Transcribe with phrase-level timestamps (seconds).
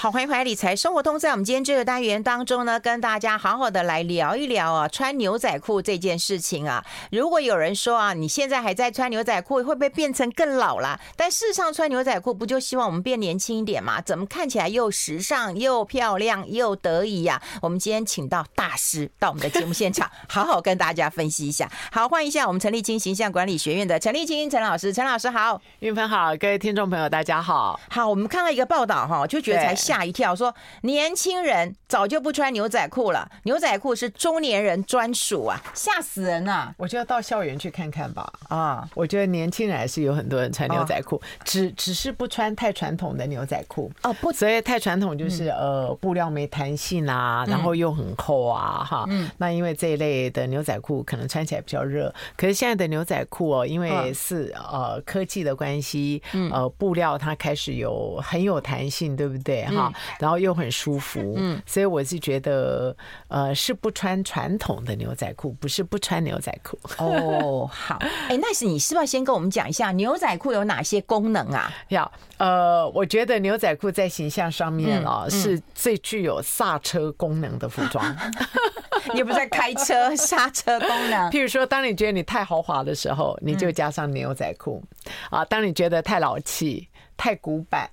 [0.00, 6.86] 好，欢迎回来理财生活通，在我们今天这个单元当中呢，跟大家好好的来聊一聊啊，穿牛仔裤这件事情啊。
[7.10, 11.00] 如果有人说啊，你现在还在穿牛仔裤，会不会变成更老了？
[11.16, 14.00] 但事实上，穿牛仔裤不就希望我们变年轻一点嘛？
[14.00, 17.42] 怎么看起来又时尚又漂亮又得意呀？
[17.60, 21.68] 我们今天请到大师到我们的节目现场，好好跟大家分析一下。
[21.90, 27.80] 好，欢迎一下我们陈立清形象管理学院的陈立清陈老师，陈老师好，云鹏好，各位听众朋友大家好。
[27.90, 29.87] 好，我们看到一个报道哈，就觉得才。
[29.88, 36.74] 吓一跳，说年轻人早就不穿牛仔裤了，牛仔裤是中年人专属啊，吓死人呐！
[36.76, 38.30] 我就要到校园去看看吧。
[38.50, 44.12] 啊，我觉得年轻人还是有很多人穿牛仔裤，只只是不穿太传统的牛仔裤哦。
[44.20, 49.06] 不，所以太传统就是呃布料没弹性啊，然后又很厚啊，哈。
[49.08, 49.30] 嗯。
[49.38, 59.66] 那因为这一类的牛仔裤可能穿起来比较热，可是现在的牛仔裤哦，因为是呃科技的关系，呃布料它开始有很有弹性，对不对？
[59.78, 62.96] 啊，然后又很舒服，嗯，所以我是觉得，
[63.28, 66.78] 呃，是不穿传统的牛仔裤，不是不穿牛仔裤。
[66.98, 67.98] 哦，好，
[68.28, 71.72] 哎，那是你是不是要先跟我们讲一下牛仔裤有哪些功能啊？
[71.88, 78.16] 要，呃，我觉得牛仔裤在形象上面啊，是最具有刹车功能的服装。
[79.14, 81.30] 你不是在开车，刹车功能。
[81.30, 84.82] 譬如说，当你觉得你太豪华的时候，你就加上牛仔裤
[85.30, 87.88] 啊；当你觉得太老气、太古板。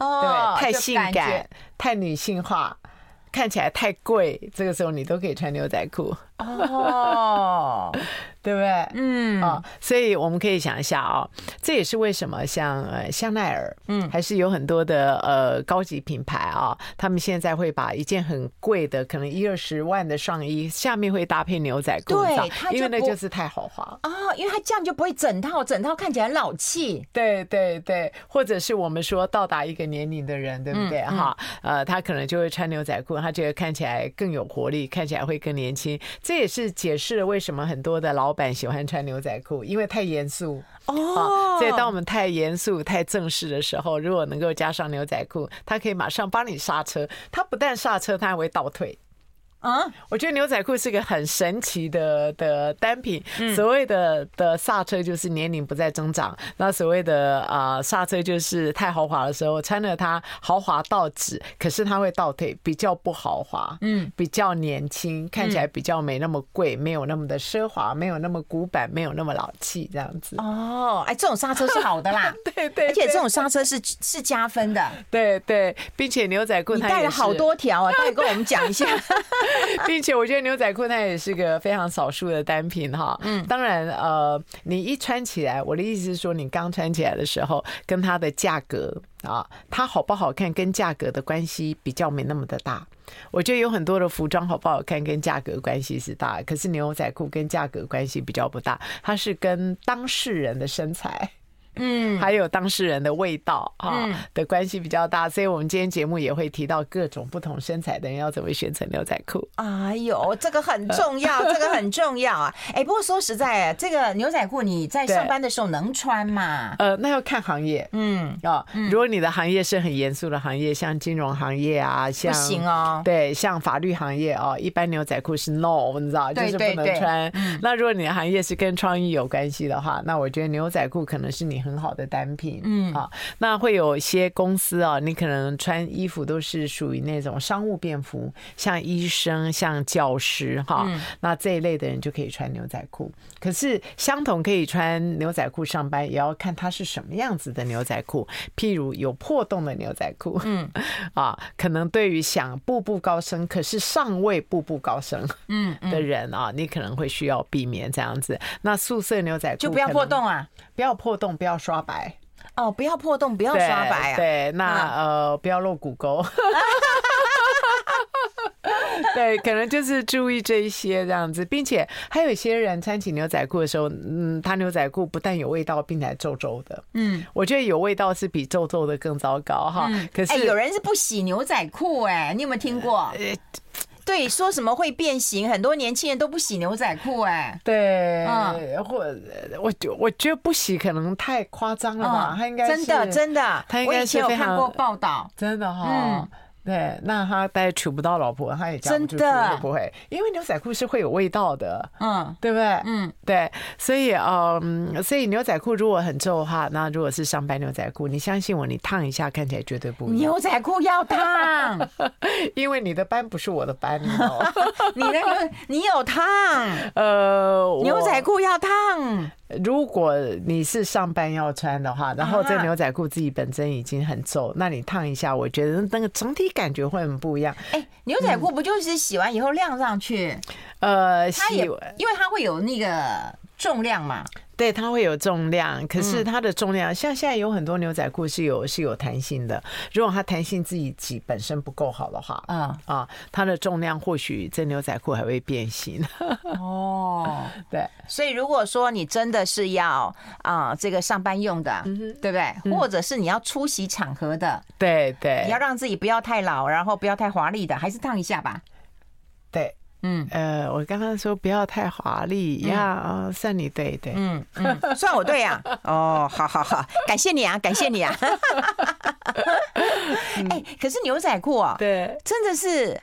[0.00, 1.48] 哦，对，太性感，
[1.78, 2.76] 太女性化，
[3.30, 6.14] 看起来太贵，这个时候你都可以穿牛仔裤。
[6.40, 7.92] 哦。
[8.42, 8.70] 对不对？
[8.94, 11.28] 嗯啊，所以我们可以想一下啊，
[11.60, 27.06] 这也是为什么像呃香奈儿，嗯，还是有很多的呃高级品牌啊，他们现在会把一件很贵的，可能一二十万的上衣下面会搭配牛仔裤，对，因为那就是太豪华啊，因为它这样就不会整套整套看起来老气。
[27.12, 31.02] 对对对，或者是我们说到达一个年龄的人，对不对？
[31.02, 36.00] 哈，呃，他可能就会穿牛仔裤，他觉得看起来更有活力，看起来会更年轻。
[36.30, 38.32] 这也是解释了为什么很多的老。
[38.32, 41.58] 板喜欢穿牛仔裤，因为太严肃哦。
[41.58, 47.08] 所以当我们太严肃、太正式的时候，如果能够加上牛仔裤，它可以马上帮你刹车。
[47.32, 48.96] 它不但刹车，它还会倒退。
[49.60, 53.22] 啊，我觉得牛仔裤是个很神奇的的单品。
[53.54, 70.36] 所谓的的刹车就是年龄不再增长，那所谓的啊刹车就是太豪华的时候穿了它豪华到止，可是它会倒退，比较不豪华，嗯，比较年轻，看起来比较没那么贵，没有那么的奢华，没有那么古板，没有那么老气，这样子。
[70.38, 78.86] 哦，哎，这种刹车是好的啦， 对对，而且这种刹车是是加分的，对对，并且牛仔裤你带了好多条啊， 快跟我们讲一下。
[79.86, 92.86] 并且我觉得牛仔裤它也是个非常少数的单品哈，嗯，当然呃，你一穿起来，我的意思是说，你刚穿起来的时候，跟它的价格啊，它好不好看跟价格的关系比较没那么的大。
[93.32, 101.30] 我觉得有很多的服装好不好看跟价格关系是大，可是牛仔裤跟价格关系比较不大，它是跟当事人的身材。
[101.80, 109.48] 嗯，还有当事人的味道啊的关系比较大，所以我们今天节目也会提到各种不同身材的人要怎么选择牛仔裤。
[109.56, 112.54] 哎呦，这个很重要，这个很重要啊！
[112.74, 116.74] 哎，不过说实在，这个牛仔裤你在上班的时候能穿吗？
[116.78, 117.88] 呃，那要看行业。
[117.92, 123.02] 嗯啊，如果你的行业是很严肃的行业，像金融行业啊，像不行哦。
[123.04, 127.32] 对，像法律行业哦，一般牛仔裤是 no，你知道，就是不能穿。
[127.62, 140.86] 那如果你的行业是跟创意有关系的话，那我觉得牛仔裤可能是你很好的单品，嗯，啊，那会有一些公司啊，你可能穿衣服都是属于那种商务便服，像医生、像教师，哈，
[141.20, 143.12] 那这一类的人就可以穿牛仔裤。
[143.38, 148.26] 可是相同可以穿牛仔裤上班，也要看它是什么样子的牛仔裤。
[148.56, 150.68] 譬如有破洞的牛仔裤，嗯，
[151.14, 158.38] 啊，可能对于想步步高升，可是尚未步步高升，嗯的人啊，你可能会需要避免这样子。
[158.62, 160.48] 那素色牛仔裤就不要破洞啊。
[160.74, 162.14] 不要破洞，不要刷白
[162.56, 162.70] 哦！
[162.70, 164.16] 不要破洞，不要刷白啊！
[164.16, 166.24] 对，那呃，不要露骨沟。
[169.14, 176.84] 对，可能就是注意这一些这样子，并且还有一些人穿起牛仔裤的时候，嗯，他牛仔裤不但有味道，并且还皱皱的。
[176.94, 179.90] 嗯，我觉得有味道是比皱皱的更糟糕哈。
[180.12, 183.10] 可是有人是不洗牛仔裤哎，你有没有听过？
[184.10, 185.48] 对，说什么会变形？
[185.48, 189.04] 很多年轻人都不洗牛仔裤，哎，对，嗯，或
[189.62, 192.34] 我我觉得不洗可能太夸张了吧？
[192.36, 196.26] 他应该真的真的，他应该是有看过报道，真的哈。
[196.64, 199.92] 对，那他大概娶不到老婆，他也嫁不出去，会不会？
[200.10, 202.66] 因为牛仔裤是会有味道的，嗯，对不对？
[202.84, 210.16] 嗯，对，所以嗯，所以牛仔裤如果很皱的话，那如果是上班牛仔裤，你相信我，你烫一下看起来绝对不一样。
[210.18, 211.78] 牛仔裤要烫，
[212.54, 214.52] 因为你的斑不是我的斑，你知道吗？
[214.94, 216.24] 你那个你有烫，
[216.94, 219.30] 呃，牛仔裤要烫。
[219.64, 220.16] 如果
[220.46, 227.54] 你是上班要穿的话，然后这牛仔裤自己本身已经很皱，那你烫一下，我觉得那个整体感觉会很不一样。
[227.72, 230.36] 哎，牛仔裤不就是洗完以后晾上去？
[230.80, 234.24] 呃，它也因为它会有那个重量嘛。
[234.56, 239.62] 对，它会有重量，可是它的重量，像现在有很多牛仔裤是有是有弹性的。
[239.92, 246.04] 如果它弹性自己挤本身不够好的话，嗯啊，它的重量或许这牛仔裤还会变形。
[246.58, 251.82] 哦， 对，所以如果说你真的是要啊这个上班用的，
[252.20, 252.70] 对不对？
[252.70, 258.60] 或者是你要出席场合的，对对，你要让自己不要太老，然后不要太华丽的，还是烫一下吧。
[259.50, 259.74] 对。
[260.02, 268.14] 嗯，呃，我刚刚说不要太华丽呀，算你对对，嗯嗯， 算我对呀，哦，好好好，感谢你啊，感谢你啊，
[270.50, 272.98] 哎，可是牛仔裤啊，对，真的是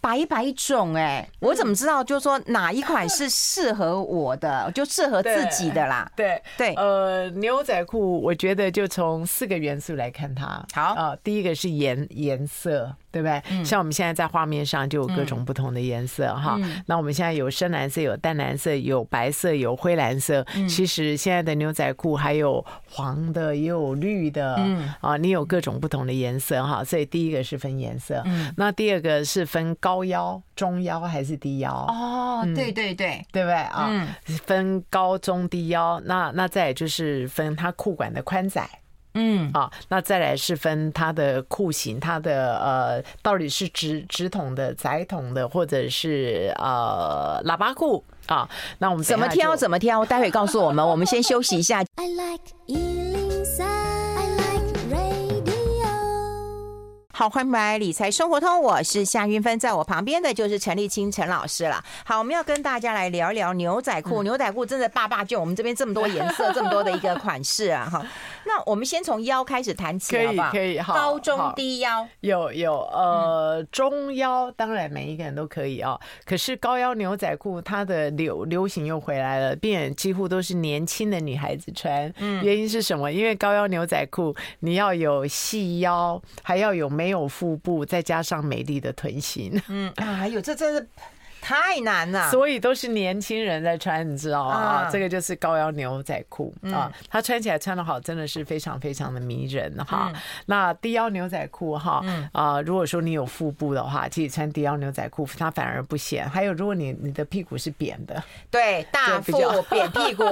[0.00, 2.04] 百百种哎，我怎么知道？
[2.04, 6.10] 就是说哪一款是适合我的，就适合自己的啦。
[6.14, 10.62] 对对，呃，牛仔裤，我觉得就从四个元素来看它。
[10.74, 12.94] 好啊，第一个是颜颜色。
[13.14, 13.64] 对不对？
[13.64, 16.58] 像我们现在在画面上就有各种不同的颜色哈。
[16.86, 20.44] 那我们现在有深蓝色、有淡蓝色、有白色、有灰蓝色。
[20.68, 24.56] 其实现在的牛仔裤还有黄的，也有绿的。
[24.58, 26.82] 嗯啊，你有各种不同的颜色哈。
[26.82, 28.20] 所以第一个是分颜色。
[28.24, 28.52] 嗯。
[28.56, 31.72] 那第二个是分高腰、中腰还是低腰？
[31.72, 33.86] 哦，对对对，对不对啊？
[33.88, 34.08] 嗯。
[34.44, 38.68] 分高中低腰，那那再就是分它裤管的宽窄。
[39.14, 48.48] 嗯，好，那再来是分它的裤型，它的呃，到底是直直筒的、窄筒的，或者是呃喇叭裤啊？
[48.78, 49.54] 那我们怎么挑？
[49.54, 50.04] 怎么挑？
[50.04, 50.84] 待会告诉我们。
[50.86, 51.84] 我们先休息一下。
[57.16, 61.80] 好，欢迎来理财生活通，我是夏云芬，在我旁边的就是陈立清陈老师了。
[62.04, 64.24] 好，我们要跟大家来聊一聊牛仔裤。
[64.24, 68.04] 牛仔裤真的爸爸就我们这边这么多颜色， 这么多的一个款式啊，哈。
[68.44, 70.50] 那我们先从腰开始谈起，好不好？
[70.50, 70.92] 可以，可以，好。
[70.92, 75.96] 高中低腰有有呃中腰，当然每一个人都可以啊。
[76.24, 82.12] 可是高腰牛仔裤它的流流行又回来了，变几乎都是年轻的女孩子穿。
[82.18, 83.12] 嗯，原因是什么？
[83.12, 87.03] 因为高腰牛仔裤你要有细腰，还要有没。
[87.04, 90.88] 没有腹部，再加上美丽的臀型， 嗯啊，还有这真是。
[91.44, 94.54] 太难了，所以都是年轻人在穿，你知道吗？
[94.54, 100.10] 啊，这个就是高腰牛仔裤啊，它穿起来穿的好，真的是非常非常的迷人哈。
[100.46, 102.02] 那低腰牛仔裤哈，
[102.32, 106.26] 啊，如果说你有腹部的话，其实穿低腰牛仔裤它反而不显。
[106.26, 109.38] 还有，如果你你的屁股是扁的，对，大腹
[109.68, 110.24] 扁屁股，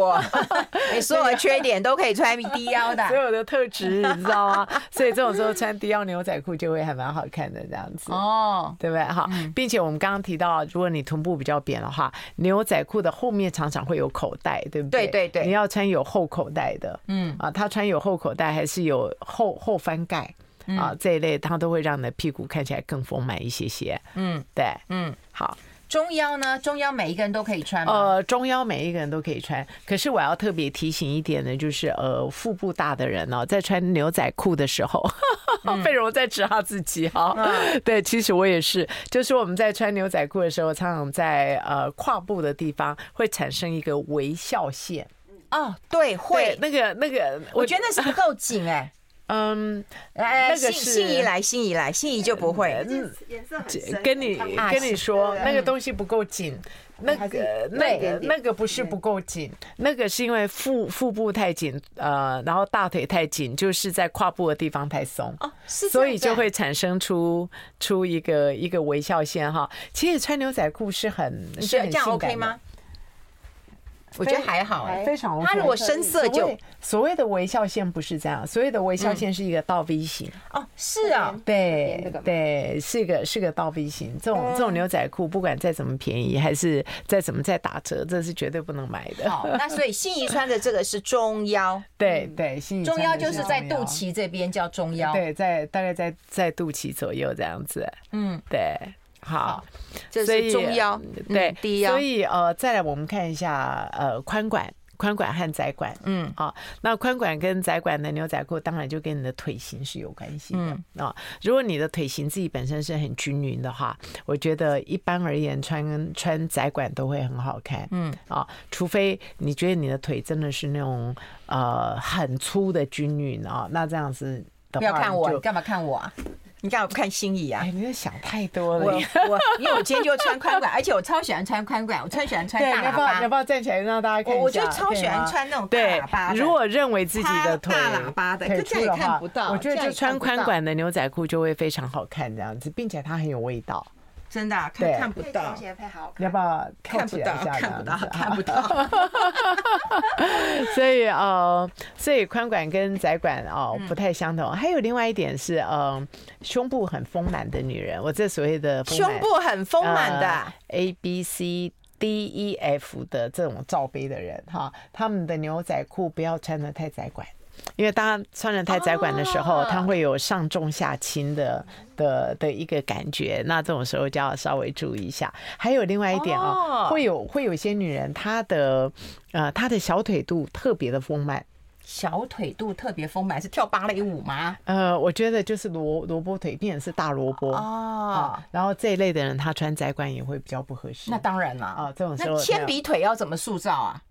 [0.94, 4.66] 你所有的缺点都可以穿低腰的， 所有的特质你知道吗？
[4.90, 8.10] 所以这种时候穿低腰牛仔裤就会还蛮好看的这样子。
[8.10, 9.04] 哦，对不对？
[9.04, 15.06] 哈，并且我们刚刚提到，如果你臀部比较扁的话，牛仔裤的后面常常会有口袋，对不对？
[15.08, 17.36] 对对对，你要穿有后口袋的，嗯。
[17.38, 20.34] 啊，他穿有后口袋还是有后后翻盖。
[20.78, 24.00] 啊这一类，它都会让你的屁股看起来更丰满一些些。
[24.14, 25.58] 嗯，对，嗯，好。
[25.92, 26.58] 中腰呢？
[26.58, 27.92] 中腰每一个人都可以穿吗？
[27.92, 29.66] 呃，中腰每一个人都可以穿。
[29.84, 35.06] 可是我要特别提醒一点呢，就是呃，腹部大的人哦，在穿牛仔裤的时候，
[35.84, 37.36] 费荣在指他自己哈。
[37.84, 45.06] 对，其实我也是，就是我们在穿牛仔裤的时候，常常在呃胯部的地方会产生一个微笑线。
[45.50, 48.90] 哦，对，会那个那个，我觉得那是不够紧哎。
[49.32, 52.84] 嗯，来，那个是心仪来，心仪来，心仪就不会。
[52.86, 54.34] 嗯，颜色很跟你
[54.70, 56.58] 跟你说，那个东西不够紧，
[56.98, 67.48] 那个那个那个不是不够紧，那个是因为腹腹部太紧，呃，然后大腿太紧，就是在胯部的地方太松，哦，所以就会产生出
[67.80, 69.68] 出一个一个微笑线哈。
[69.94, 72.60] 其实穿牛仔裤是很是很性感吗？
[74.18, 75.46] 我觉得还好，非常 OK。
[75.46, 80.30] 它如果深色就所谓的微笑线不是这样，所谓的微笑线是一个倒 V 型。
[80.52, 84.18] 哦，是啊，对对，是一个是个倒 V 型。
[84.20, 89.30] 这种这种牛仔裤不管再怎么便宜，还是再怎么再打折，这是绝对不能买的。
[89.30, 98.76] 好， 那所以心仪穿的这个是中腰，对 对，心仪中腰就是在肚脐这边叫中腰，对，在大概在在肚脐左右这样子，嗯，对。
[99.22, 99.64] 好，
[100.10, 101.92] 这是中腰，对，低腰。
[101.92, 111.14] 所以呃，再来我们看一下呃，宽管宽管和窄管，嗯，啊，那宽管跟窄管的牛仔裤当然就跟你的腿型是有关系的啊。
[111.42, 121.14] 如果你的腿型自己本身是很均匀的话，我觉得一般而言穿穿窄管都会很好看，嗯啊，除非你觉得你的腿真的是那种
[121.46, 126.12] 呃很粗的均匀啊，那这样子的话不要看我，干嘛看我啊？
[126.64, 127.60] 你干嘛不看心仪啊？
[127.64, 128.84] 哎，你在想太多了。
[128.84, 133.20] 我我因为我今天就穿宽管，而且我超喜欢穿宽管，我超喜欢穿大喇叭。
[133.20, 134.38] 要不要站起来让大家看？
[134.38, 136.32] 我就超喜欢穿那种大喇叭。
[136.34, 139.50] 如果认为自己的腿大喇叭的，可这样也看不到。
[139.50, 143.84] 我觉得就穿宽管的牛仔裤就会非常好看，这样子，并且它很有味道。
[144.32, 145.74] 真的看看不到，要
[146.30, 147.36] 不要看不到？
[147.36, 148.62] 看不到，看不到。
[150.74, 154.50] 所以呃，所以宽管跟窄管哦不太相同。
[154.50, 156.08] 还有另外一点是，嗯，
[156.40, 167.26] 胸部很丰满的女人，我这所谓的胸部很丰满的 A B C D E F 的这种罩杯的人哈，他们的牛仔裤不要穿的太窄管。
[167.76, 171.64] 因为当他穿的太窄管的时候，他会有上重下轻的
[171.96, 175.32] 的的一个感觉，那这种时候就要稍微注意一下。
[175.56, 178.90] 还有另外一点啊，会有会有些女人，她的
[179.32, 181.44] 呃她的小腿肚特别的丰满，
[181.84, 184.56] 小腿肚特别丰满是跳芭蕾舞吗？
[184.64, 188.38] 呃，我觉得就是萝萝卜腿，变成是大萝卜哦。
[188.50, 191.10] 然后这一类的人，她穿窄管也会比较不合适。
[191.10, 194.02] 那当然了啊，这种时候铅笔腿要怎么塑造啊？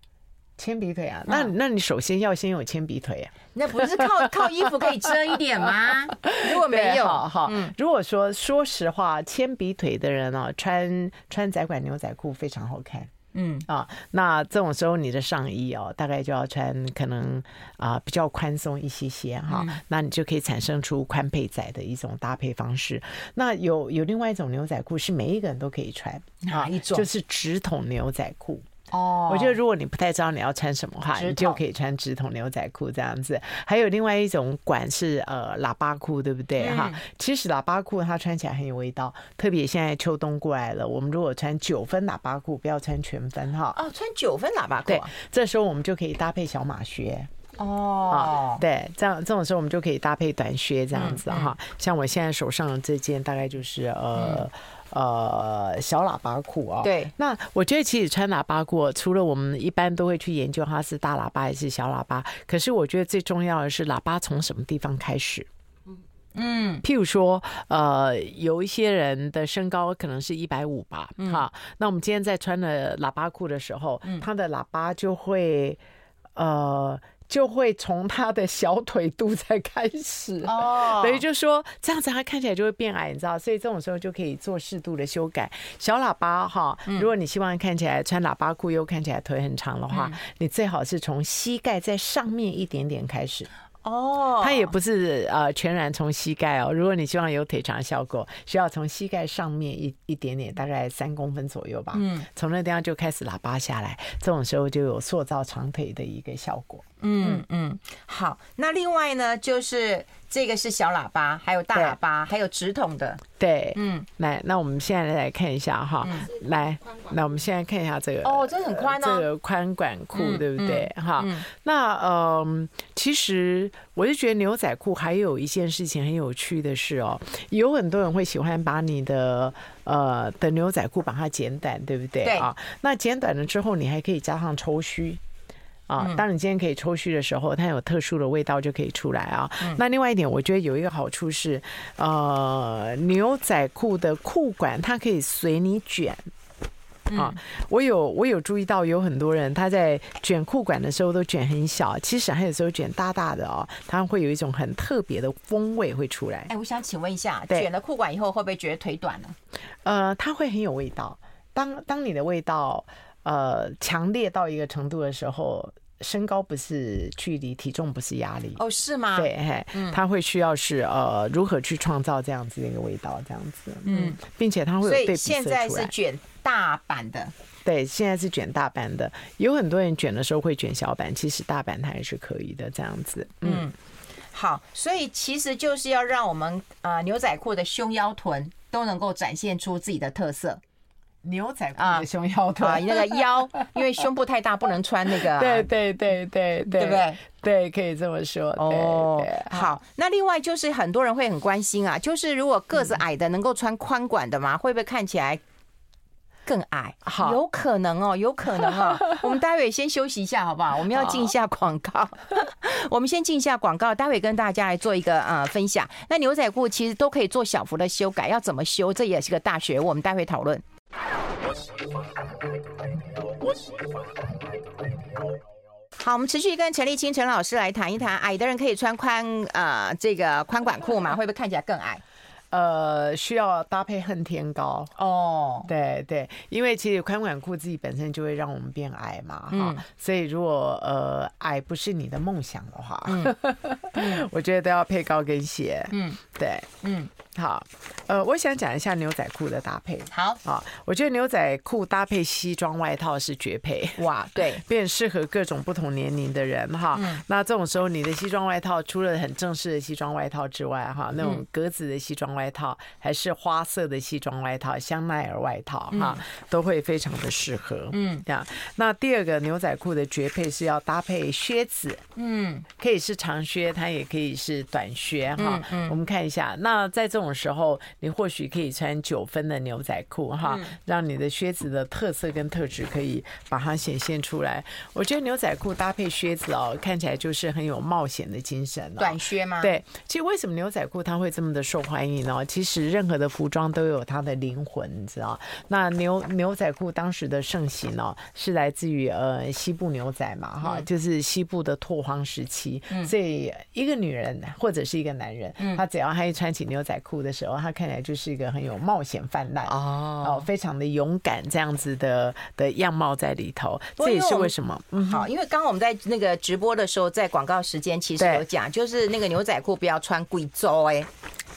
[0.62, 3.34] 铅笔腿啊，那那你首先要先有铅笔腿啊。
[3.54, 6.06] 那不是靠 靠衣服可以遮一点吗？
[6.54, 17.42] 如果没有，哈，嗯，如果说说实话，铅笔腿的人啊，穿穿窄管牛仔裤非常好看，嗯啊，那这种时候你的上衣哦，大概就要穿可能
[17.78, 23.02] 啊比较宽松一些些哈，那你就可以产生出宽配窄的一种搭配方式。
[23.34, 26.96] 那有有另外一种牛仔裤是每一个人都可以穿，哪一种？
[26.96, 28.62] 就是直筒牛仔裤。
[28.92, 33.40] 哦，我觉得如果你不太知道你要穿什么话，你就可以穿直筒牛仔裤这样子。
[33.66, 36.92] 还有另外一种管是呃喇叭裤，对不对哈？
[37.18, 43.74] 其实喇叭裤它穿起来很有味道，特别现在秋冬过来了，我们如果穿九分喇叭裤，不要穿全分哈。
[43.78, 47.28] 哦，穿九分喇叭裤，对，这时候我们就可以搭配小马靴。
[47.58, 51.58] 哦，对，这样这种时候我们就可以搭配短靴这样子哈。
[51.78, 54.50] 像我现在手上的这件，大概就是呃。
[54.92, 57.10] 呃，小喇叭裤啊，对。
[57.18, 65.46] 那我觉得其实穿喇叭裤，除了我们一般都会去研究它是大喇叭还是小喇叭，可是我觉得最重要的是喇叭从什么地方开始。
[66.34, 75.78] 嗯，譬如说，呃，有一些人的身高可能是一百五吧，哈，那我们今天在穿的喇叭裤的时候，它的喇叭就会，
[76.36, 77.00] 呃。
[77.32, 85.50] 就会从他的小腿肚才开始哦， 等于就说这样子，他看起来就会变矮，你知道，所以这种时候就可以做适度的修改。
[85.80, 93.48] 小喇叭哈，如果你希望看起来穿喇叭裤又看起来腿很长的话，你最好是从膝盖在上面一点点开始。
[93.84, 96.72] 哦，它也不是呃全然从膝盖哦。
[96.72, 101.94] 如果你希望有腿长效果，需要从膝盖上面一一点点，大概三公分左右吧。
[101.96, 106.84] 嗯，从那地方就开始喇叭下来，这种时候就有塑造长腿的一个效果。
[107.02, 110.06] 嗯嗯，好，那另外呢就是。
[110.32, 113.18] 这个是小喇叭，还有大喇叭，还有直筒的。
[113.38, 116.08] 对，嗯，来，那我们现在来看一下哈，
[116.44, 116.78] 来，
[117.12, 118.22] 那我们现在看一下这个。
[118.24, 120.88] 哦，这很宽哦，这个宽管裤，对不对？
[120.96, 121.26] 哈，
[121.64, 127.20] 那嗯，其实我就觉得牛仔裤还有一件事情很有趣的是哦，
[127.50, 132.24] 有很多人会喜欢把你的呃的牛仔裤把它剪短，对不对？
[132.24, 135.18] 对啊，那剪短了之后，你还可以加上抽须。
[135.92, 139.52] 啊，当你今天可以抽须的时候，它有特殊的味道就可以出来啊。
[139.78, 141.62] 那另外一点，我觉得有一个好处是，
[141.98, 146.16] 呃，牛仔裤的裤管它可以随你卷。
[147.18, 147.34] 啊，
[147.68, 156.46] 我有我有注意到有很多人他在卷裤管的时候都卷很小，其实还有时候卷大大的哦，它会有一种很特别的风味会出来。
[156.48, 159.28] 哎，我想请问一下，卷了裤管以后会不会觉得腿短呢？
[159.84, 161.18] 呃，它会很有味道。
[161.54, 162.82] 当当你的味道
[163.24, 165.68] 呃强烈到一个程度的时候。
[166.04, 169.18] 身高不是距离，体重不是压力哦，是吗？
[169.18, 177.32] 对，嘿，他会需要是呃，如何去创造这样子的一个味道，这样子，嗯，并且他会有对现在是卷大版的，
[177.64, 179.12] 对，现在是卷大版的。
[179.38, 183.28] 有很多人卷的时候会卷小版，其实大版它还是可以的，这样子。
[183.42, 183.72] 嗯，
[184.32, 190.60] 好，所以其实就是要让我们呃牛仔裤的胸腰臀都能够展现出自己的特色。
[191.24, 195.38] 牛仔裤的胸腰臀啊，那个腰，因为胸部太大，不能穿那个。
[195.42, 197.18] 对对对对对，对不对？
[197.42, 198.50] 对，可以这么说。
[198.58, 199.82] 哦，好。
[199.96, 204.58] 那另外就是很多人会很关心啊，就是如果个子矮的能够穿宽管的吗？
[204.58, 205.40] 会不会看起来
[206.44, 208.98] 更矮，好，有可能哦，有可能哦。
[209.22, 210.76] 我们待会先休息一下，好不好？
[210.78, 212.08] 我们要进一下广告，
[212.90, 215.88] 我们先进一下广告，待会跟大家来做一个呃分享。
[216.10, 218.92] 那牛仔裤其实都可以做小幅的修改，要怎么修？
[218.92, 220.60] 这也是个大学，我们待会讨论。
[226.04, 231.16] 好，我们持续跟陈立青陈老师来谈一谈，矮的人可以穿宽呃这个宽管裤吗？
[231.16, 232.00] 会不会看起来更矮？
[232.50, 243.02] 呃，需要搭配恨天高哦，对对，因为其实宽管裤自己本身就会让我们变矮嘛，哈、嗯，所以如果呃矮不是你的梦想的话，
[243.94, 247.08] 嗯、 我觉得都要配高跟鞋，嗯，对，嗯。
[247.38, 247.64] 好，
[248.08, 249.98] 呃，我想讲一下牛仔裤的搭配。
[250.12, 253.90] 好，好，我觉得牛仔裤搭配西装外套是绝配。
[254.00, 256.98] 哇， 对，便适合各种不同年龄的人哈。
[257.00, 266.18] 嗯、那这种时候，你的西装外套除了很正式的西装外套之外，哈，那种格子的西装外套，还是花色的西装外套、香奈儿外套哈，
[266.50, 267.90] 都会非常的适合。
[267.94, 268.46] 嗯，这样。
[268.76, 271.98] 那第二个牛仔裤的绝配是要搭配靴子。
[272.16, 275.62] 嗯，可以是长靴，它也可以是短靴哈。
[275.72, 277.21] 嗯，我们看一下，那在这种。
[277.21, 284.64] 这种时候，你或许可以穿九分的牛仔裤哈，让你的靴子的特色跟特质可以把它显现出来。
[284.94, 288.94] 我觉得牛仔裤搭配靴子哦，看起来就是很有冒险的精神。
[288.96, 289.62] 短靴吗？
[289.62, 292.46] 对，其实为什么牛仔裤它会这么的受欢迎呢？
[292.46, 295.40] 其实任何的服装都有它的灵魂，你知道？
[295.68, 302.82] 那牛牛仔裤当时的盛行哦，是来自于呃西部牛仔嘛哈，就是西部的拓荒时期。
[303.06, 307.11] 所以一个女人或者是一个男人，他只要他一穿起牛仔裤。
[307.12, 313.78] 裤的时候，他看起来就是一个很有冒险泛滥哦，非常的勇敢这样子的的样貌在里头。
[313.98, 321.06] 这也是为什么嗯好，因为刚刚我们在那个直播的时候，在广告时间其实有讲，就是那个牛仔裤不要穿贵州哎，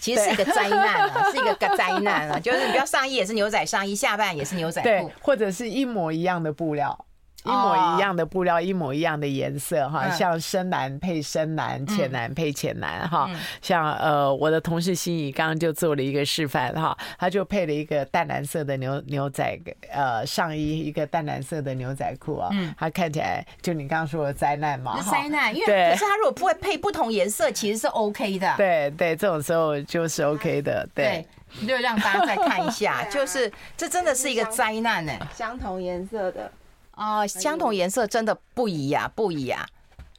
[0.00, 7.06] 其实是一个灾难啊， 是一个灾难啊，就是你不要上衣也是牛仔上衣，下半也是牛仔裤，或者是一模一样的布料。
[7.44, 13.28] 一模一样的布料，一模一样的颜色，哈，像深蓝配深蓝，浅蓝配浅蓝，哈，
[13.60, 19.58] 像呃，我的同事心怡刚刚就做了一个示范，哈，他就配了一个淡蓝色的牛牛仔
[19.90, 22.48] 呃上衣，一个淡蓝色的牛仔裤啊，
[22.78, 31.26] 他看起来就你刚刚说的灾难嘛，灾难，因为可是他如果不会配不同颜色，其实是 OK 的，对对，这种时候就是 OK 的，对，
[31.68, 36.50] 就让大家再看一下， 就是这真的是一个灾难呢，相同颜色的。
[36.96, 39.66] 啊，相同颜色真的不一样，不宜呀，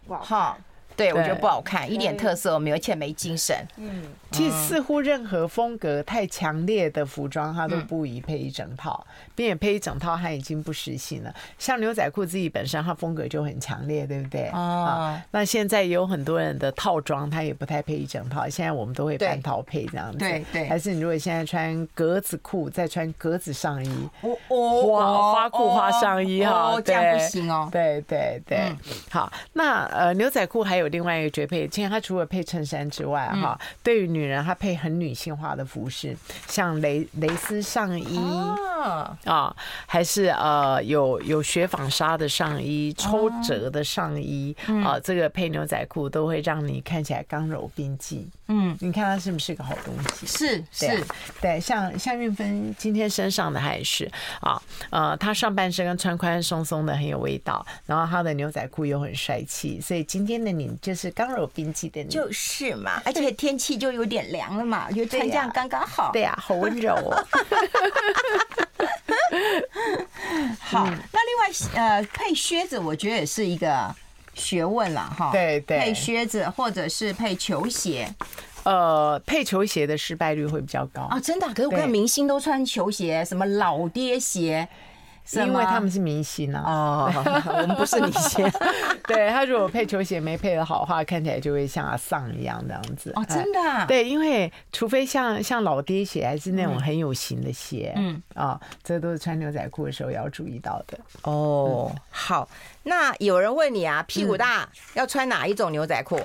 [0.08, 0.58] 哈。
[0.98, 3.54] 对，我觉得不好看，一点特色没有，而且没精神。
[3.76, 4.02] 嗯，
[4.36, 11.34] 其实似乎任何风格太强烈的服装，它都不宜配一整套，并且配一整套它已经不时兴了。
[11.60, 14.44] 像牛仔裤自己本身，它风格就很强烈，对不对？
[14.48, 18.48] 啊，那现在有很多人的套装，它也不太配一整套。
[18.48, 20.70] 现在我们都会半套配这样子，对对。
[20.70, 24.10] 还是你如果现在穿格子裤，再穿格子上衣，
[24.48, 27.68] 花花裤花上衣哈，这样不行哦。
[27.70, 28.74] 对对对，
[29.10, 30.86] 好，那呃牛仔裤还有。
[30.86, 38.20] 有另外一个绝配，其实它除了配衬衫之外，哈，对于女人，她配很女性化的服饰，像蕾蕾丝上衣
[39.26, 48.28] 啊，还是呃有有雪纺纱的上衣、抽褶的上衣啊，这个配牛仔裤都会让你看起来刚柔并济。
[48.48, 50.28] 嗯，你看它是不是个好东西？
[50.28, 51.04] 是是，
[51.42, 54.10] 对，像像运芬今天身上的还是
[54.42, 60.66] 啊，呃，她上半身跟穿宽松松的很有味道，然后她的牛仔裤又很帅气，所以今天的你。
[60.82, 66.12] 就是刚柔并济的你，就是嘛，而且天气就有点凉了嘛，就穿这样刚刚好。
[66.12, 67.26] 对呀，好温柔哦。
[70.60, 73.94] 好，那另外呃，配靴子我觉得也是一个
[74.34, 75.32] 学问了哈。
[75.32, 78.08] 对对，配靴子或者是配球鞋，
[78.64, 81.48] 呃，配球鞋的失败率会比较高啊，真的。
[81.54, 84.68] 可是我看明星都穿球鞋，什么老爹鞋。
[85.34, 87.12] 因为他们是明星啊，哦，
[87.62, 88.46] 我们不是明星。
[89.08, 93.12] 对，他如果配球鞋没配得好的话，看起来就会像阿桑一样这样子。
[93.16, 93.86] 哦，真的、啊？
[93.86, 100.98] 对，因为除非像像老爹鞋，还是那种很有型的鞋，嗯啊，这都是穿牛仔裤的时候要注意到的。
[101.24, 102.48] 哦，好，
[102.84, 106.20] 那有人问你啊，屁股大要穿哪一种牛仔裤？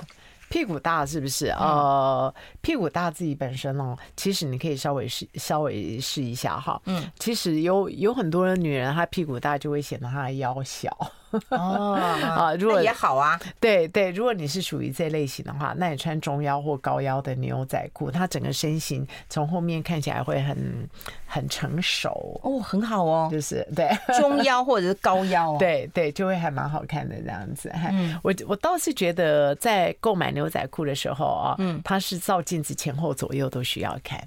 [0.50, 1.46] 屁股大是不是？
[1.46, 6.78] 呃，屁股大自己本身哦，其实你可以稍微试稍微试一下哈。
[6.84, 10.94] 嗯，其实有有很多的女人，她屁股大就会显得她的腰小。
[11.50, 20.88] 哦 啊，如果也好啊，对对，如果你是属于这类型的话，那你穿中腰或高腰的牛仔裤，它整个身形从后面看起来会很
[21.26, 22.40] 很成熟。
[22.42, 23.88] 哦，很好哦，就是对。
[24.18, 27.70] 中腰或者是高腰， 对对，就会还蛮好看的这样子。
[27.90, 34.20] 嗯，我我倒是觉得在购买牛仔裤的时候啊，嗯，它是照镜子前后左右都需要看。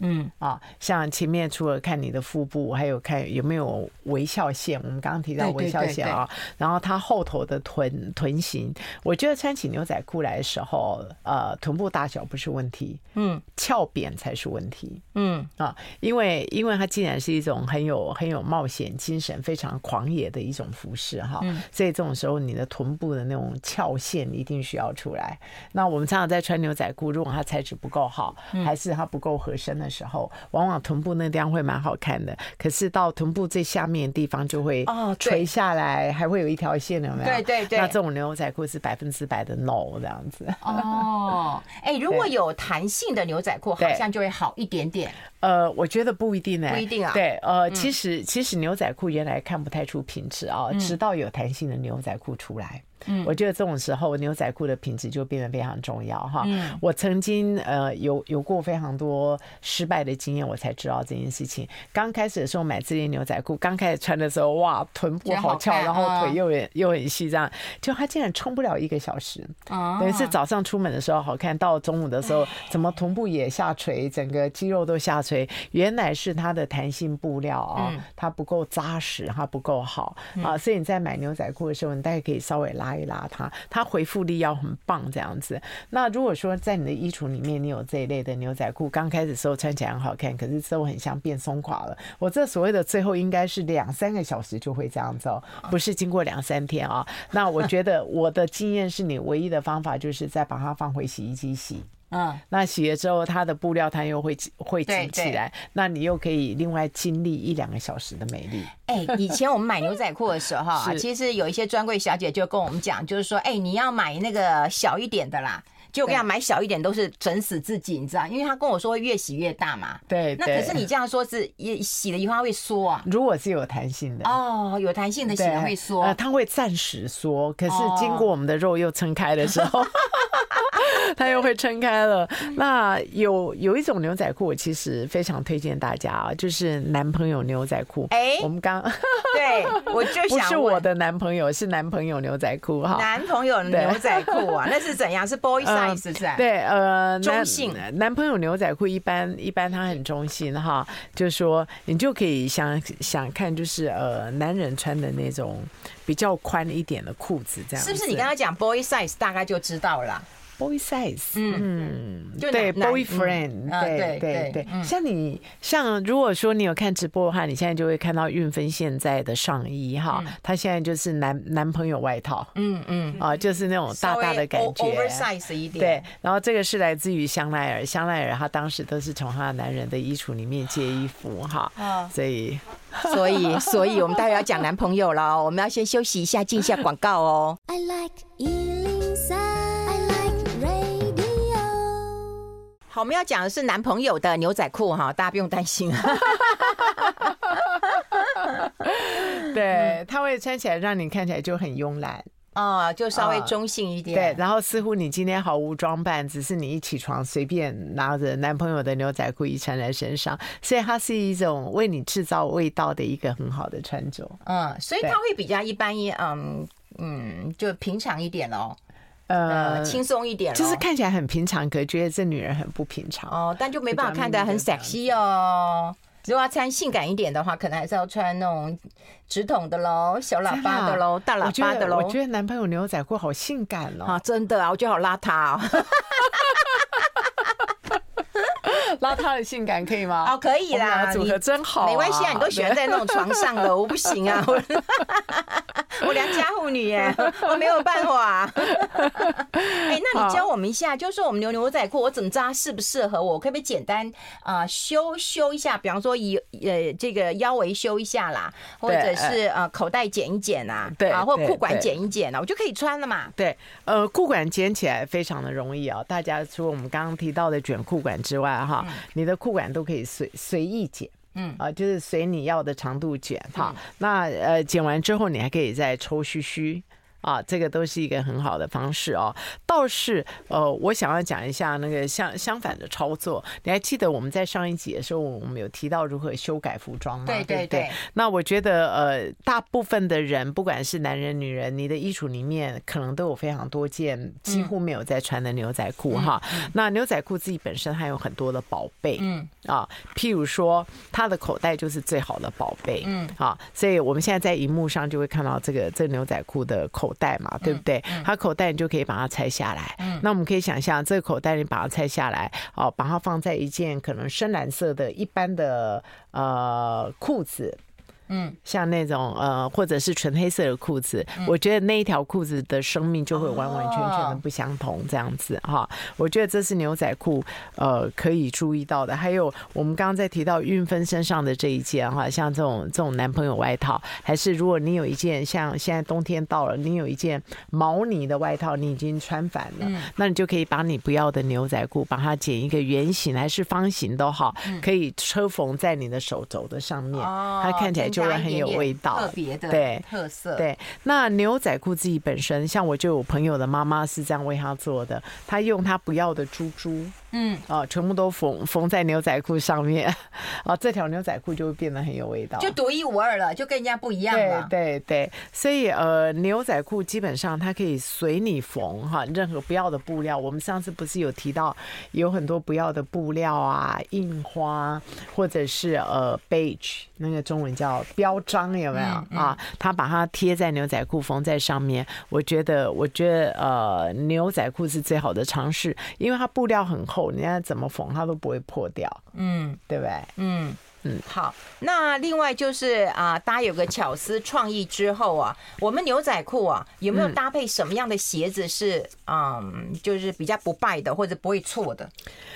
[0.00, 0.30] 嗯。
[0.38, 4.80] 啊，像前面除了看你的腹部，还有看有没有微笑线。
[4.82, 15.46] 我们刚刚提到微笑线啊，然后它后头的臀臀型，我觉得穿起牛仔裤来的时候，呃，臀部大小不是问题，嗯，翘扁才是问题，嗯。
[15.56, 25.38] 啊，因为因为它既然是一种很有很有冒险精神、非常狂野的一种服饰哈，所以这种时候你的臀部的那种翘线一定需要出来。
[25.72, 28.34] 那我们常常在穿牛仔裤，如果它材质不够好，
[28.64, 37.24] 还是它不够合身的时候，往往臀部那地方会蛮好看的，可是到臀部最下面的地方就会哦垂下来，还会有一条线，有没有？
[37.24, 37.78] 对对对。
[37.78, 40.46] 那这种牛仔裤是百分之百的 no 这样子。
[40.62, 45.10] 哦，哎，如果有弹性的牛仔裤， 好像就会好一点点。
[45.40, 47.12] 呃，我觉得不一定呢，不一定啊。
[47.12, 52.82] 对，呃，其实其实牛仔裤原来看不太出品质啊，直到有弹性的牛仔裤出来。
[53.06, 56.42] 嗯，我觉得这种时候牛仔裤的品质就变得非常重要哈。
[56.46, 61.66] 嗯，我曾经呃有有过非常多失败的经验，我才知道这件事情。
[61.92, 69.42] 刚开始的时候买这件牛仔裤，刚开始穿的时候，哇，臀部好翘，然后腿又很又很细，这样，就它竟然撑不了一个小时。
[69.70, 80.58] 哦，等于是早上出门的时候好看，到中午的时候怎么臀部也下垂，整个肌肉都下垂，原来是它的弹性布料啊，它不够扎实，它不够好啊。
[80.58, 82.89] 所以你在买牛仔裤的时候，你大概可以稍微拉。
[82.90, 85.60] 拉一拉它，它回复力要很棒，这样子。
[85.90, 91.96] 那如果说在你的衣橱里面，你有这一类的牛仔裤，刚开始时候穿起来很好看，可是之后很像变松垮了。
[92.18, 97.06] 我这所谓的最后应该是两三个小时就会这样子哦，不是经过两三天啊。
[97.32, 101.84] 那我觉得我的经验是你唯一的方法就是再把它放回洗衣机洗。
[102.10, 108.64] 嗯，那洗了之后，它的布料它又会会紧起来，那你又可以另外经历一两个小时的美丽。
[108.86, 115.62] 哎，以前我们买牛仔裤的时候啊， 其实有一些专柜小姐就跟我们讲，就是说，哎，你要买那个小一点的啦。
[115.92, 118.26] 就我讲，买小一点都是整死自己，你知道？
[118.26, 119.98] 因为他跟我说会越洗越大嘛。
[120.08, 120.36] 对。
[120.38, 123.02] 那可是你这样说是也洗了以后它会缩啊？
[123.06, 126.02] 如果是有弹性的哦，有弹性的洗了会缩。
[126.02, 129.84] 呃，它会暂时缩，可是经过我们的肉又撑开的时候。
[131.16, 132.28] 它又会撑开了。
[132.56, 138.06] 那有有一种牛仔裤，我其实非常推荐大家啊，就是男朋友牛仔裤。
[138.10, 138.80] 哎，我们刚
[139.34, 142.96] 对，我就想不是我的男朋友，是男朋友牛仔裤哈。
[142.98, 145.26] 男朋友牛仔裤啊，那是怎样？
[145.26, 145.64] 是 boy
[146.36, 147.74] 对，呃，中性。
[147.94, 155.62] 男朋友牛仔裤一般一般他很中性哈，就是说你就可以想想看，就是呃，男人穿的那种
[156.04, 158.06] 比较宽一点的裤子，这样是不是？
[158.06, 160.22] 你刚刚讲 boy size，大概就知道了。
[160.60, 176.02] Boy size，嗯，对，boyfriend，对对对，像你像如果说你有看直播的话，你现在就会看到运芬现在的上衣哈，她现在就是男男朋友外套，嗯嗯，啊，就是那种大大的感觉，oversize 一点，对。
[176.20, 181.72] 然后这个是来自于香奈儿，香奈儿她当时都是从她的男人的衣橱里面借衣服哈，
[182.12, 182.58] 所以
[183.14, 187.58] 所以所以我们待会要讲男朋友了，我们要先休息一下，进一下广告哦。
[187.64, 188.12] I like
[192.92, 195.92] 好，我们要讲的是男朋友的牛仔裤哈，大家不用担心。
[199.54, 202.20] 对，它会穿起来让你看起来就很慵懒
[202.54, 204.16] 哦，就稍微中性一点。
[204.16, 214.28] 对，然后似乎你今天毫无装扮，只是你一起床随便拿着男朋友的牛仔裤一穿在身上，所以它是一种为你制造味道的一个很好的穿着。
[214.46, 216.66] 嗯，所以它会比较一般一嗯
[216.98, 218.76] 嗯，就平常一点哦。
[219.30, 225.94] 呃，轻松一点，就是看起来很平常，可觉得这女人很不平常哦，但就没办法看得很 sexy 哦。
[226.26, 228.76] 如果要穿性感一点的话，可能还是要穿那种
[229.28, 231.98] 直筒的喽，小喇叭的喽，大喇叭的喽。
[231.98, 235.60] 我觉得男朋友牛仔裤好性感哦，啊，真的啊，我觉得好邋遢哦。
[239.00, 240.26] 邋遢的性感可以吗？
[240.30, 244.60] 哦，可以啦，组合真好，没关系啊，你都喜欢在那种床上的，我不行啊， 我
[246.06, 248.50] 我良家妇女耶，我没有办法。
[249.52, 253.38] 哎，那你教我们一下，就是说我们牛牛仔裤，我怎么知道它适不适合我？
[253.38, 254.10] 可不可以简单
[254.42, 255.76] 啊修修一下？
[255.78, 263.24] 比方说以呃这个腰围修一下啦，或者是呃口袋剪一剪啊，对啊，或者裤管剪一剪啊，我就可以穿了嘛。
[263.34, 268.84] 对，呃，裤管剪起来非常的容易啊，大家除了我们刚刚提到的卷裤管之外，哈。
[269.14, 273.74] 你的裤管都可以随随意剪，嗯啊，就是随你要的长度剪哈。
[273.98, 276.82] 那呃剪完之后，你还可以再抽须须
[277.20, 279.34] 啊，这个都是一个很好的方式哦。
[279.66, 283.44] 倒是呃，我想要讲一下那个相相反的操作。
[283.64, 287.26] 你还记得我们在上一集的时候，我们有提到如何修改服装吗？
[287.26, 287.90] 对对对。
[288.14, 296.40] 那我觉得呃，大部分的人，不管是男人女人，你的衣橱里面可能都有非常多件几乎没有在穿的牛仔裤哈。
[296.72, 308.02] 那牛仔裤自己本身还有很多的宝贝，嗯啊，譬如说它的口袋就是最好的宝贝，嗯啊，所以我们现在在荧幕上就会看到这个这个牛仔裤的口袋嘛，对不对？
[308.24, 317.76] 它口袋你就可以把它拆下来，那我们可以想象这个口袋你把它拆下来，哦，把它放在一件可能深蓝色的一般的呃裤子。
[318.30, 325.88] 嗯，像那种呃，或者是纯黑色的裤子，嗯、我觉得那一条裤子的生命就会完完全全的不相同，这样子哈。
[326.16, 329.16] 我觉得这是牛仔裤呃可以注意到的。
[329.16, 348.19] 还有我们刚刚在提到运芬身上的这一件哈，像这种这种男朋友外套，还是如果你有一件像现在冬天到了，你有一件毛呢的外套，你已经穿反了，嗯、那你就可以把你不要的牛仔裤，把它剪一个圆形还是方形都好，可以车缝在你的手肘的上面，它看起来就。
[348.24, 350.76] 就会很有味道，特别的对特色对。
[351.04, 357.04] 那牛仔裤自己本身，像我就有朋友的妈妈是这样为他做的，他用他不要的珠珠。
[357.32, 360.12] 嗯，哦，全部都缝缝在牛仔裤上面，
[360.64, 364.66] 啊，这条牛仔裤就会变得很有味道，就独一无二了，就跟人家不一样了。
[364.68, 370.36] 对对对，所以呃，牛仔裤基本上它可以随你缝哈，任何不要的布料。
[370.36, 371.76] 我们上次不是有提到
[372.10, 375.00] 有很多不要的布料啊，印花
[375.36, 379.56] 或者是呃 beige 那个中文叫标章有没有啊？
[379.78, 387.19] 他把它贴在牛仔裤缝在上面，我觉得我觉得呃牛仔裤是最好的尝试，因为它布料很厚。
[387.28, 390.12] 人家怎么缝它都不会破掉，嗯，对不对？
[390.36, 390.76] 嗯。
[391.02, 402.08] 嗯，好，那另外就是啊，大家有个巧思创意之后啊，我们牛仔裤啊有没有搭配什么样的鞋子是嗯，就是比较不败的或者不会错的？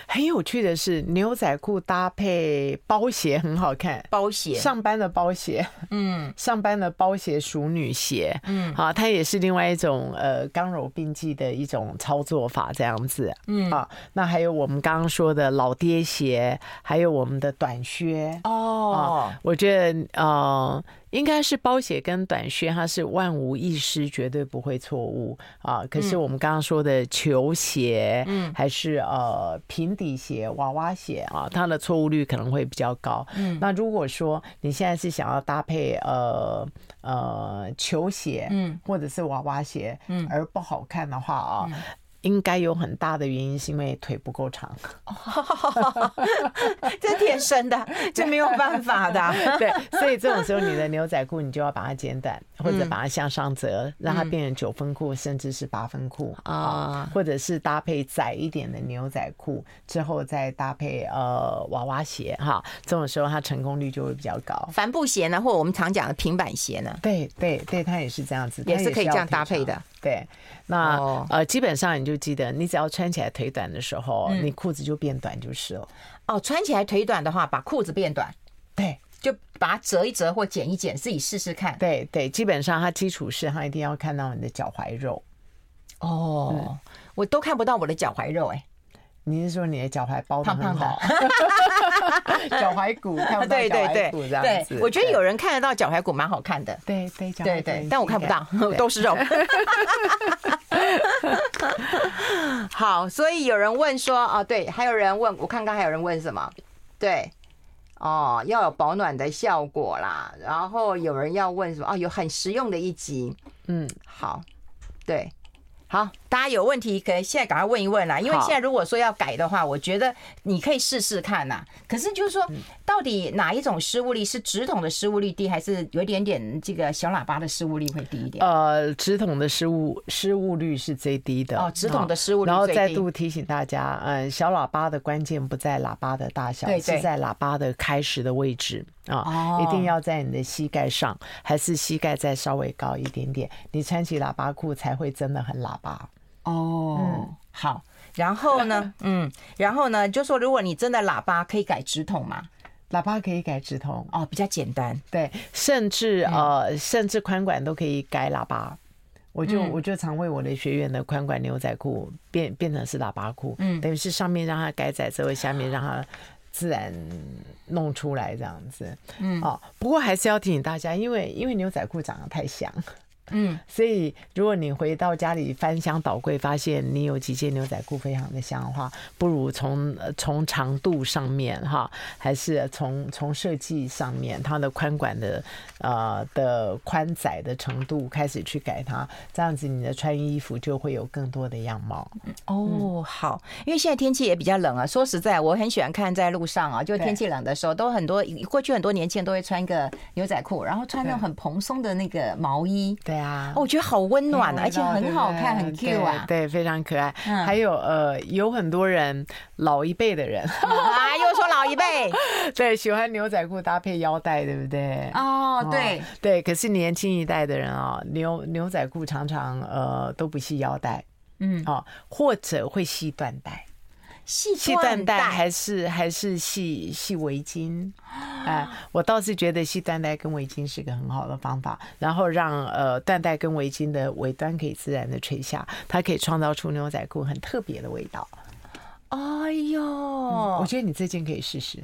[0.06, 4.54] 很有趣的是，牛仔裤搭配包鞋很好看，包鞋。
[4.54, 18.33] 上班的包鞋，嗯，上班的包鞋淑女鞋，嗯，好，它也是另外一种呃刚柔并济的一种操作法，这样子，嗯，啊，那还有我们刚刚说的老爹鞋，还有我们的短靴。
[18.42, 25.38] 哦，我觉得呃，应该是包鞋跟短靴，它是万无一失，绝对不会错误。
[25.62, 25.84] 啊。
[25.88, 33.26] 可是我们刚刚说的球鞋，嗯，还是呃平底鞋、娃娃鞋啊，它的错误率可能会比较高。
[33.36, 36.66] 嗯，那如果说你现在是想要搭配呃
[37.02, 41.68] 呃球鞋，嗯，或者是娃娃鞋，嗯，而不好看的话啊。
[42.24, 44.70] 应该有很大的原因，是因为腿不够长。
[47.00, 49.20] 这天生的， 这没有办法的。
[49.58, 64.54] 对，所以这种时候，你的牛仔裤你就要把它剪短，或者把它向上折，让它变成九分裤，甚至是八分裤啊，或者是搭配窄一点的牛仔裤之后再搭配呃娃娃鞋哈，这种时候它成功率就会比较高。
[64.72, 66.98] 帆布鞋呢，或者我们常讲的平板鞋呢？
[67.02, 69.80] 对对对，它也是这样子，也是可以这样搭配的。
[70.04, 70.28] 对，
[70.66, 75.88] 那呃，基本上你就记得，你只要穿起来腿短的时候，你裤子就变短就是了。
[76.26, 78.30] 哦，穿起来腿短的话，把裤子变短，
[78.74, 81.78] 对，就把它折一折或剪一剪，自己试试看。
[81.78, 85.22] 对对，基本上它基础是它一定要看到你的脚踝肉。
[86.00, 86.78] 哦，
[87.14, 88.62] 我都看不到我的脚踝肉哎。
[89.26, 91.00] 你是说你的脚踝包的很好？
[92.50, 94.78] 脚踝骨 看不到脚踝骨这样子。
[94.80, 96.78] 我觉得有人看得到脚踝骨蛮好看的。
[96.84, 99.16] 对对对对，但我看不到， 都是肉。
[102.70, 106.50] 好，所以有人问说，哦，对，还有人问，我看看还有人问什么？
[106.98, 107.30] 对，
[108.00, 110.34] 哦，要有保暖的效果啦。
[110.38, 111.86] 然后有人要问什么？
[111.90, 113.34] 哦，有很实用的一集。
[113.68, 114.42] 嗯，好，
[115.06, 115.32] 对。
[115.86, 118.18] 好，大家有问题可以现在赶快问一问啦。
[118.18, 121.64] 因为现在如果说要改的话，我觉得你可以试试看呐。
[121.86, 122.44] 可是就是说，
[122.84, 128.44] 到底哪一种失误率是直筒的失误率低，还是有一点点这个小喇叭的失误率会低一点？
[128.44, 131.56] 呃，直筒的失误失误率是最低的。
[131.56, 132.50] 哦，直筒的失误率。
[132.50, 138.84] 然后再度提醒大家，嗯，小喇叭的关键不在喇叭的大小，是在喇叭的开始的位置。
[139.06, 146.08] 啊，一定要在你的膝盖上，还是膝盖再稍微高一点点，你穿起喇叭裤才会真的很喇叭。
[146.44, 147.82] 哦，嗯、好，
[148.14, 152.42] 然后呢， 嗯，然后呢，就说如果你真的喇叭可以改直筒嘛？
[152.90, 154.98] 喇叭可以改直筒哦，比较简单。
[155.10, 158.76] 对，甚至呃，甚至宽管都可以改喇叭。
[159.32, 166.04] 我就我就常为我的学员的宽管牛仔裤变变成是喇叭裤，嗯，等于是上面让它改窄，之后下面让它。
[166.56, 166.94] 自然
[167.66, 172.72] 弄出来这样子，嗯，哦，不过还是要提醒大家，因为因为牛仔裤长得太像，
[173.30, 185.42] 嗯，所以如果你回到家里翻箱倒柜，发现你有几件牛仔裤非常的香的话，不如从从长度上面哈，还是从从设计上面，它的宽管的
[185.78, 192.10] 呃的宽窄的程度开始去改它，这样子你的穿衣服就会有更多的样貌。
[192.46, 194.86] 哦，好，因为现在天气也比较冷啊。
[194.86, 202.96] 说实在，我很喜欢看在路上啊，就天气冷的时候，都很多过去很多年轻人都会穿个牛仔裤，然后穿那种很蓬松的那个毛衣。
[203.02, 207.10] 对啊，我觉得好温暖，而且很好看，很 Q 啊，对，非常可爱。
[207.46, 212.10] 还有呃，有很多人老一辈的人 啊，又说老一辈，
[212.54, 215.10] 对，喜欢牛仔裤搭配腰带，对不对？
[215.14, 216.42] 哦，对对。
[216.42, 221.04] 可是年轻一代的人啊，牛牛仔裤常常呃都不系腰带，
[221.40, 223.64] 嗯，哦，或者会系缎带。
[224.24, 227.90] 系缎带还是还是系系围巾，
[228.44, 238.26] 哎，我倒是觉得系缎带跟围巾是个很好的方法，然后让呃缎带跟围巾的尾端可以自然的垂下，它可以创造出牛仔裤很特别的味道。
[239.08, 241.78] 哎呦，嗯，我觉得你这件可以试试。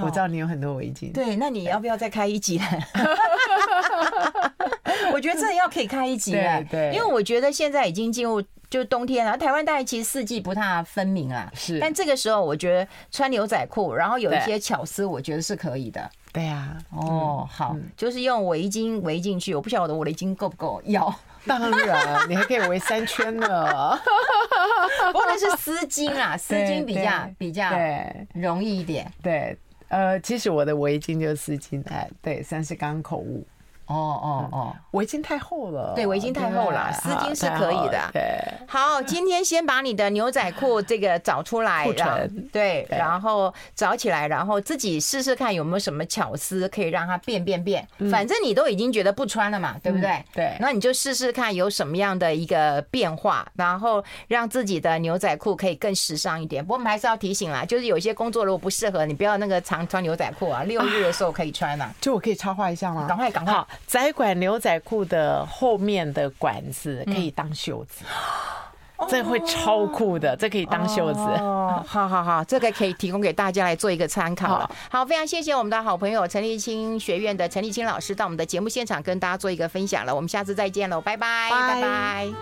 [0.00, 2.60] 我知道你有很多围巾，对，那你要不要再开一集？
[5.12, 8.42] 我觉得这要可以开一集，对对，因为我觉得现在已经进入。
[8.72, 11.52] 就冬天了，台湾大概其实四季不太分明啊。
[11.54, 16.10] 是，但这个时候我觉得穿牛仔裤，然后有一些巧思，我觉得是可以的。
[16.32, 19.54] 对啊，哦，好，就是用围巾围进去。
[19.54, 21.14] 我不晓得我的围巾够不够要。
[21.46, 23.46] 当然，你还可以围三圈呢。
[25.12, 27.70] 不过那是丝巾啊，丝巾比较比较
[28.32, 29.12] 容易一点。
[29.22, 29.54] 对，
[29.88, 33.46] 呃，其实我的围巾就是丝巾，哎，对，算是刚口误。
[33.86, 38.10] 哦哦哦，围巾太厚了，对，围巾太厚了，丝巾是可以的。
[38.12, 38.22] 对，
[38.66, 41.86] 好，今天先把你的牛仔裤这个找出来，
[42.52, 47.86] 对，然后找起来，然后自己试试看有没有什么巧思可以让它变变变。
[48.10, 50.24] 反正你都已经觉得不穿了嘛，对不对？
[50.32, 56.64] 对，那你就试试看有什么样的一个变化，然后让自己的牛仔裤可以更时尚一点。
[56.64, 61.92] 不过我们还是要提醒啦，就是有些工作如果不适合你，不要那个常穿牛仔裤啊，六日的时候可以穿啊。
[62.00, 63.06] 就我可以插话一下吗？
[63.06, 63.52] 赶快，赶快。
[63.86, 68.04] 窄管牛仔裤的后面的管子可以当袖子，
[69.08, 71.20] 这会超酷的，这可以当袖子。
[71.20, 74.70] 哦，好好好，这个可以提供给大家来做一个参考。
[74.90, 80.14] 好，非常谢谢我们的好朋友陈立青学院的陈立青老师到我们的节目现场跟大家做一个分享了。
[80.14, 82.32] 我们下次再见喽，拜拜，拜拜。